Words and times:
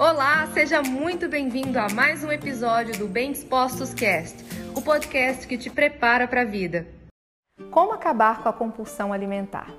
Olá, 0.00 0.46
seja 0.54 0.80
muito 0.80 1.28
bem-vindo 1.28 1.78
a 1.78 1.86
mais 1.90 2.24
um 2.24 2.32
episódio 2.32 2.98
do 2.98 3.06
Bem 3.06 3.32
Dispostos 3.32 3.92
Cast, 3.92 4.42
o 4.74 4.80
podcast 4.80 5.46
que 5.46 5.58
te 5.58 5.68
prepara 5.68 6.26
para 6.26 6.40
a 6.40 6.44
vida. 6.46 6.86
Como 7.70 7.92
acabar 7.92 8.42
com 8.42 8.48
a 8.48 8.52
compulsão 8.54 9.12
alimentar? 9.12 9.70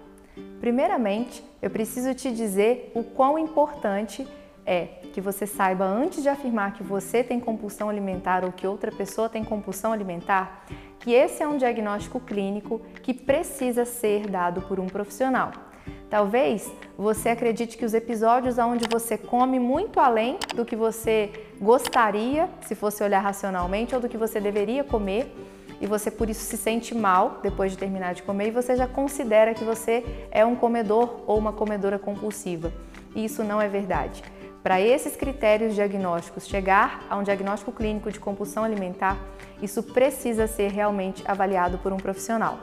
Primeiramente, 0.59 1.43
eu 1.59 1.71
preciso 1.71 2.13
te 2.13 2.31
dizer 2.31 2.91
o 2.93 3.03
quão 3.03 3.39
importante 3.39 4.27
é 4.63 4.85
que 5.11 5.19
você 5.19 5.47
saiba 5.47 5.85
antes 5.85 6.21
de 6.21 6.29
afirmar 6.29 6.73
que 6.75 6.83
você 6.83 7.23
tem 7.23 7.39
compulsão 7.39 7.89
alimentar 7.89 8.45
ou 8.45 8.51
que 8.51 8.67
outra 8.67 8.91
pessoa 8.91 9.27
tem 9.27 9.43
compulsão 9.43 9.91
alimentar, 9.91 10.67
que 10.99 11.13
esse 11.13 11.41
é 11.41 11.47
um 11.47 11.57
diagnóstico 11.57 12.19
clínico 12.19 12.79
que 13.01 13.11
precisa 13.11 13.85
ser 13.85 14.27
dado 14.27 14.61
por 14.61 14.79
um 14.79 14.85
profissional. 14.85 15.70
Talvez 16.11 16.69
você 16.97 17.29
acredite 17.29 17.77
que 17.77 17.85
os 17.85 17.93
episódios 17.93 18.57
onde 18.57 18.85
você 18.91 19.17
come 19.17 19.57
muito 19.59 19.97
além 19.97 20.37
do 20.53 20.65
que 20.65 20.75
você 20.75 21.31
gostaria, 21.57 22.49
se 22.67 22.75
fosse 22.75 23.01
olhar 23.01 23.21
racionalmente, 23.21 23.95
ou 23.95 24.01
do 24.01 24.09
que 24.09 24.17
você 24.17 24.37
deveria 24.37 24.83
comer, 24.83 25.33
e 25.79 25.87
você 25.87 26.11
por 26.11 26.29
isso 26.29 26.43
se 26.43 26.57
sente 26.57 26.93
mal 26.93 27.39
depois 27.41 27.71
de 27.71 27.77
terminar 27.77 28.13
de 28.13 28.23
comer 28.23 28.49
e 28.49 28.51
você 28.51 28.75
já 28.75 28.85
considera 28.85 29.53
que 29.53 29.63
você 29.63 30.03
é 30.29 30.45
um 30.45 30.53
comedor 30.53 31.23
ou 31.25 31.37
uma 31.37 31.53
comedora 31.53 31.97
compulsiva. 31.97 32.73
E 33.15 33.23
isso 33.23 33.41
não 33.41 33.61
é 33.61 33.69
verdade. 33.69 34.21
Para 34.61 34.81
esses 34.81 35.15
critérios 35.15 35.73
diagnósticos 35.73 36.45
chegar 36.45 37.03
a 37.09 37.15
um 37.17 37.23
diagnóstico 37.23 37.71
clínico 37.71 38.11
de 38.11 38.19
compulsão 38.19 38.65
alimentar, 38.65 39.17
isso 39.61 39.81
precisa 39.81 40.45
ser 40.45 40.71
realmente 40.71 41.23
avaliado 41.25 41.77
por 41.77 41.93
um 41.93 41.97
profissional. 41.97 42.59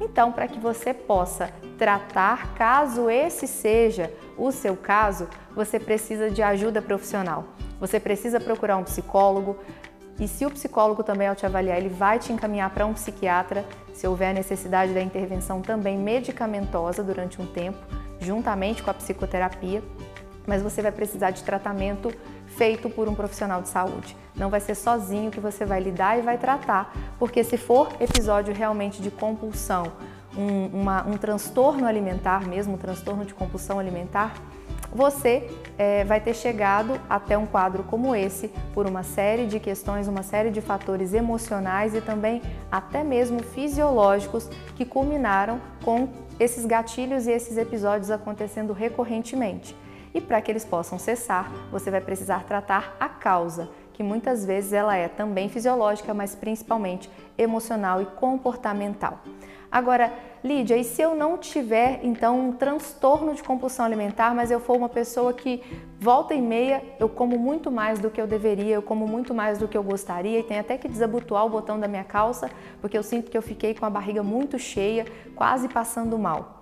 Então, 0.00 0.32
para 0.32 0.48
que 0.48 0.58
você 0.58 0.94
possa 0.94 1.50
tratar, 1.78 2.54
caso 2.54 3.10
esse 3.10 3.46
seja 3.46 4.12
o 4.36 4.50
seu 4.50 4.76
caso, 4.76 5.28
você 5.54 5.78
precisa 5.78 6.30
de 6.30 6.42
ajuda 6.42 6.80
profissional. 6.80 7.44
Você 7.78 8.00
precisa 8.00 8.40
procurar 8.40 8.76
um 8.76 8.84
psicólogo. 8.84 9.58
E 10.18 10.28
se 10.28 10.44
o 10.44 10.50
psicólogo 10.50 11.02
também, 11.02 11.28
ao 11.28 11.34
te 11.34 11.46
avaliar, 11.46 11.78
ele 11.78 11.88
vai 11.88 12.18
te 12.18 12.32
encaminhar 12.32 12.70
para 12.70 12.84
um 12.84 12.92
psiquiatra, 12.92 13.64
se 13.94 14.06
houver 14.06 14.34
necessidade 14.34 14.92
da 14.92 15.00
intervenção 15.00 15.62
também 15.62 15.96
medicamentosa 15.98 17.02
durante 17.02 17.40
um 17.40 17.46
tempo, 17.46 17.78
juntamente 18.20 18.82
com 18.82 18.90
a 18.90 18.94
psicoterapia, 18.94 19.82
mas 20.46 20.62
você 20.62 20.82
vai 20.82 20.92
precisar 20.92 21.30
de 21.30 21.42
tratamento 21.42 22.12
feito 22.46 22.90
por 22.90 23.08
um 23.08 23.14
profissional 23.14 23.62
de 23.62 23.68
saúde. 23.68 24.16
Não 24.34 24.50
vai 24.50 24.60
ser 24.60 24.74
sozinho 24.74 25.30
que 25.30 25.40
você 25.40 25.64
vai 25.64 25.80
lidar 25.80 26.18
e 26.18 26.22
vai 26.22 26.38
tratar, 26.38 26.92
porque 27.18 27.44
se 27.44 27.56
for 27.56 27.88
episódio 28.00 28.54
realmente 28.54 29.02
de 29.02 29.10
compulsão, 29.10 29.92
um, 30.36 30.80
uma, 30.80 31.06
um 31.06 31.16
transtorno 31.16 31.86
alimentar 31.86 32.46
mesmo, 32.46 32.74
um 32.74 32.78
transtorno 32.78 33.24
de 33.24 33.34
compulsão 33.34 33.78
alimentar, 33.78 34.34
você 34.92 35.48
é, 35.78 36.04
vai 36.04 36.20
ter 36.20 36.34
chegado 36.34 37.00
até 37.08 37.38
um 37.38 37.46
quadro 37.46 37.84
como 37.84 38.14
esse 38.14 38.48
por 38.74 38.86
uma 38.86 39.02
série 39.02 39.46
de 39.46 39.60
questões, 39.60 40.08
uma 40.08 40.22
série 40.22 40.50
de 40.50 40.60
fatores 40.60 41.14
emocionais 41.14 41.94
e 41.94 42.00
também 42.00 42.42
até 42.70 43.04
mesmo 43.04 43.40
fisiológicos 43.42 44.48
que 44.74 44.84
culminaram 44.84 45.60
com 45.84 46.08
esses 46.40 46.66
gatilhos 46.66 47.26
e 47.26 47.30
esses 47.30 47.56
episódios 47.56 48.10
acontecendo 48.10 48.72
recorrentemente. 48.72 49.76
E 50.12 50.20
para 50.20 50.40
que 50.40 50.50
eles 50.50 50.64
possam 50.64 50.98
cessar, 50.98 51.50
você 51.70 51.90
vai 51.90 52.00
precisar 52.00 52.44
tratar 52.44 52.96
a 52.98 53.08
causa, 53.08 53.68
que 53.92 54.02
muitas 54.02 54.44
vezes 54.44 54.72
ela 54.72 54.96
é 54.96 55.08
também 55.08 55.48
fisiológica, 55.48 56.12
mas 56.14 56.34
principalmente 56.34 57.10
emocional 57.36 58.02
e 58.02 58.06
comportamental. 58.06 59.20
Agora, 59.70 60.12
Lídia, 60.42 60.76
e 60.76 60.82
se 60.82 61.00
eu 61.00 61.14
não 61.14 61.38
tiver 61.38 62.00
então 62.02 62.48
um 62.48 62.52
transtorno 62.52 63.34
de 63.34 63.42
compulsão 63.42 63.84
alimentar, 63.84 64.34
mas 64.34 64.50
eu 64.50 64.58
for 64.58 64.76
uma 64.76 64.88
pessoa 64.88 65.32
que 65.32 65.62
volta 65.98 66.34
e 66.34 66.40
meia 66.40 66.82
eu 66.98 67.08
como 67.08 67.38
muito 67.38 67.70
mais 67.70 68.00
do 68.00 68.10
que 68.10 68.20
eu 68.20 68.26
deveria, 68.26 68.74
eu 68.74 68.82
como 68.82 69.06
muito 69.06 69.32
mais 69.32 69.58
do 69.58 69.68
que 69.68 69.76
eu 69.76 69.82
gostaria 69.82 70.40
e 70.40 70.42
tenho 70.42 70.60
até 70.60 70.76
que 70.76 70.88
desabotoar 70.88 71.44
o 71.44 71.50
botão 71.50 71.78
da 71.78 71.86
minha 71.86 72.02
calça, 72.02 72.50
porque 72.80 72.98
eu 72.98 73.02
sinto 73.02 73.30
que 73.30 73.36
eu 73.36 73.42
fiquei 73.42 73.74
com 73.74 73.86
a 73.86 73.90
barriga 73.90 74.22
muito 74.22 74.58
cheia, 74.58 75.06
quase 75.36 75.68
passando 75.68 76.18
mal. 76.18 76.59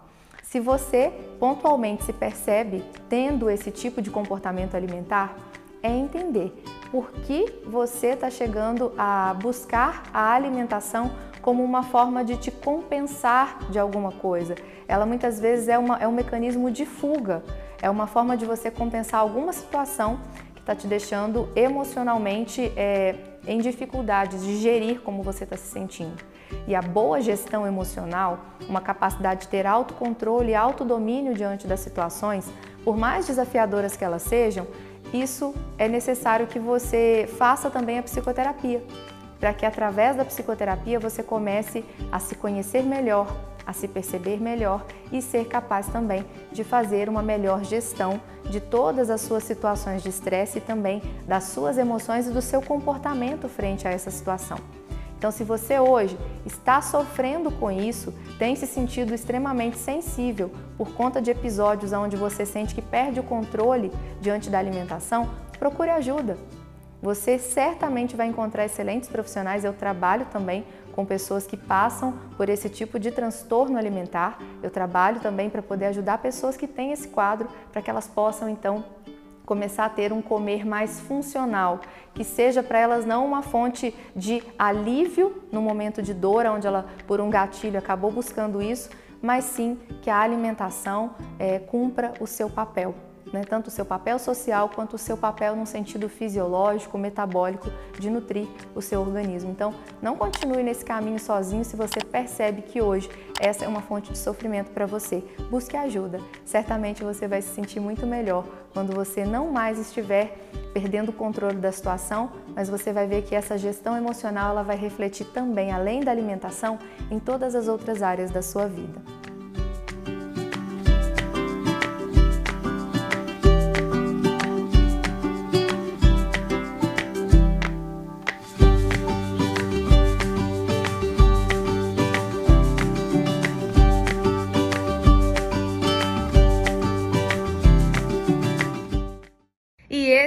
Se 0.50 0.60
você 0.60 1.12
pontualmente 1.38 2.04
se 2.04 2.12
percebe 2.12 2.82
tendo 3.06 3.50
esse 3.50 3.70
tipo 3.70 4.00
de 4.00 4.10
comportamento 4.10 4.74
alimentar, 4.74 5.36
é 5.82 5.90
entender 5.90 6.54
por 6.90 7.12
que 7.12 7.60
você 7.66 8.08
está 8.08 8.30
chegando 8.30 8.94
a 8.96 9.34
buscar 9.34 10.04
a 10.10 10.32
alimentação 10.32 11.10
como 11.42 11.62
uma 11.62 11.82
forma 11.82 12.24
de 12.24 12.38
te 12.38 12.50
compensar 12.50 13.58
de 13.70 13.78
alguma 13.78 14.10
coisa. 14.10 14.54
Ela 14.88 15.04
muitas 15.04 15.38
vezes 15.38 15.68
é, 15.68 15.76
uma, 15.76 15.98
é 15.98 16.08
um 16.08 16.12
mecanismo 16.12 16.70
de 16.70 16.86
fuga, 16.86 17.42
é 17.82 17.90
uma 17.90 18.06
forma 18.06 18.34
de 18.34 18.46
você 18.46 18.70
compensar 18.70 19.20
alguma 19.20 19.52
situação 19.52 20.18
que 20.54 20.60
está 20.60 20.74
te 20.74 20.86
deixando 20.86 21.50
emocionalmente 21.54 22.72
é, 22.74 23.16
em 23.46 23.58
dificuldades 23.58 24.42
de 24.42 24.56
gerir 24.56 25.02
como 25.02 25.22
você 25.22 25.44
está 25.44 25.58
se 25.58 25.70
sentindo. 25.70 26.37
E 26.66 26.74
a 26.74 26.82
boa 26.82 27.20
gestão 27.20 27.66
emocional, 27.66 28.40
uma 28.68 28.80
capacidade 28.80 29.42
de 29.42 29.48
ter 29.48 29.66
autocontrole 29.66 30.50
e 30.50 30.54
autodomínio 30.54 31.34
diante 31.34 31.66
das 31.66 31.80
situações, 31.80 32.50
por 32.84 32.96
mais 32.96 33.26
desafiadoras 33.26 33.96
que 33.96 34.04
elas 34.04 34.22
sejam, 34.22 34.66
isso 35.12 35.54
é 35.78 35.88
necessário 35.88 36.46
que 36.46 36.58
você 36.58 37.28
faça 37.38 37.70
também 37.70 37.98
a 37.98 38.02
psicoterapia, 38.02 38.82
para 39.40 39.54
que 39.54 39.64
através 39.64 40.16
da 40.16 40.24
psicoterapia 40.24 41.00
você 41.00 41.22
comece 41.22 41.84
a 42.12 42.18
se 42.18 42.34
conhecer 42.34 42.82
melhor, 42.82 43.26
a 43.66 43.72
se 43.72 43.88
perceber 43.88 44.40
melhor 44.40 44.84
e 45.12 45.20
ser 45.20 45.46
capaz 45.46 45.88
também 45.88 46.24
de 46.52 46.64
fazer 46.64 47.08
uma 47.08 47.22
melhor 47.22 47.64
gestão 47.64 48.20
de 48.48 48.60
todas 48.60 49.10
as 49.10 49.20
suas 49.20 49.44
situações 49.44 50.02
de 50.02 50.08
estresse 50.08 50.58
e 50.58 50.60
também 50.60 51.02
das 51.26 51.44
suas 51.44 51.76
emoções 51.78 52.26
e 52.26 52.30
do 52.30 52.40
seu 52.40 52.62
comportamento 52.62 53.48
frente 53.48 53.86
a 53.86 53.90
essa 53.90 54.10
situação. 54.10 54.58
Então, 55.18 55.32
se 55.32 55.42
você 55.42 55.80
hoje 55.80 56.16
está 56.46 56.80
sofrendo 56.80 57.50
com 57.50 57.72
isso, 57.72 58.14
tem 58.38 58.54
se 58.54 58.68
sentido 58.68 59.12
extremamente 59.12 59.76
sensível 59.76 60.48
por 60.76 60.92
conta 60.92 61.20
de 61.20 61.28
episódios 61.28 61.92
onde 61.92 62.16
você 62.16 62.46
sente 62.46 62.72
que 62.72 62.80
perde 62.80 63.18
o 63.18 63.24
controle 63.24 63.90
diante 64.20 64.48
da 64.48 64.60
alimentação, 64.60 65.28
procure 65.58 65.90
ajuda. 65.90 66.38
Você 67.02 67.36
certamente 67.36 68.14
vai 68.14 68.28
encontrar 68.28 68.64
excelentes 68.64 69.08
profissionais. 69.08 69.64
Eu 69.64 69.72
trabalho 69.72 70.26
também 70.26 70.64
com 70.92 71.04
pessoas 71.04 71.46
que 71.46 71.56
passam 71.56 72.14
por 72.36 72.48
esse 72.48 72.68
tipo 72.68 72.98
de 72.98 73.10
transtorno 73.10 73.76
alimentar. 73.76 74.38
Eu 74.62 74.70
trabalho 74.70 75.18
também 75.20 75.50
para 75.50 75.62
poder 75.62 75.86
ajudar 75.86 76.18
pessoas 76.18 76.56
que 76.56 76.66
têm 76.66 76.92
esse 76.92 77.08
quadro, 77.08 77.48
para 77.72 77.82
que 77.82 77.90
elas 77.90 78.06
possam 78.06 78.48
então 78.48 78.84
começar 79.48 79.86
a 79.86 79.88
ter 79.88 80.12
um 80.12 80.20
comer 80.20 80.66
mais 80.66 81.00
funcional, 81.00 81.80
que 82.12 82.22
seja 82.22 82.62
para 82.62 82.78
elas 82.78 83.06
não 83.06 83.24
uma 83.24 83.40
fonte 83.40 83.94
de 84.14 84.42
alívio 84.58 85.42
no 85.50 85.62
momento 85.62 86.02
de 86.02 86.12
dor, 86.12 86.44
onde 86.44 86.66
ela 86.66 86.84
por 87.06 87.18
um 87.18 87.30
gatilho 87.30 87.78
acabou 87.78 88.10
buscando 88.10 88.60
isso, 88.60 88.90
mas 89.22 89.44
sim 89.44 89.78
que 90.02 90.10
a 90.10 90.18
alimentação 90.18 91.14
é, 91.38 91.58
cumpra 91.58 92.12
o 92.20 92.26
seu 92.26 92.50
papel 92.50 92.94
né, 93.32 93.42
tanto 93.48 93.68
o 93.68 93.70
seu 93.70 93.84
papel 93.84 94.18
social 94.18 94.68
quanto 94.68 94.94
o 94.94 94.98
seu 94.98 95.16
papel 95.16 95.54
no 95.54 95.66
sentido 95.66 96.08
fisiológico, 96.08 96.96
metabólico 96.96 97.70
de 97.98 98.10
nutrir 98.10 98.46
o 98.74 98.80
seu 98.80 99.00
organismo. 99.00 99.50
Então, 99.50 99.74
não 100.00 100.16
continue 100.16 100.62
nesse 100.62 100.84
caminho 100.84 101.18
sozinho 101.18 101.64
se 101.64 101.76
você 101.76 102.00
percebe 102.00 102.62
que 102.62 102.80
hoje 102.80 103.10
essa 103.40 103.64
é 103.64 103.68
uma 103.68 103.80
fonte 103.82 104.12
de 104.12 104.18
sofrimento 104.18 104.70
para 104.70 104.86
você. 104.86 105.22
Busque 105.50 105.76
ajuda. 105.76 106.20
Certamente 106.44 107.04
você 107.04 107.28
vai 107.28 107.42
se 107.42 107.54
sentir 107.54 107.80
muito 107.80 108.06
melhor 108.06 108.44
quando 108.72 108.94
você 108.94 109.24
não 109.24 109.50
mais 109.50 109.78
estiver 109.78 110.36
perdendo 110.72 111.10
o 111.10 111.12
controle 111.12 111.56
da 111.56 111.72
situação, 111.72 112.30
mas 112.54 112.68
você 112.68 112.92
vai 112.92 113.06
ver 113.06 113.22
que 113.22 113.34
essa 113.34 113.56
gestão 113.56 113.96
emocional 113.96 114.50
ela 114.50 114.62
vai 114.62 114.76
refletir 114.76 115.26
também, 115.26 115.72
além 115.72 116.00
da 116.00 116.10
alimentação, 116.10 116.78
em 117.10 117.18
todas 117.18 117.54
as 117.54 117.68
outras 117.68 118.02
áreas 118.02 118.30
da 118.30 118.42
sua 118.42 118.66
vida. 118.66 119.17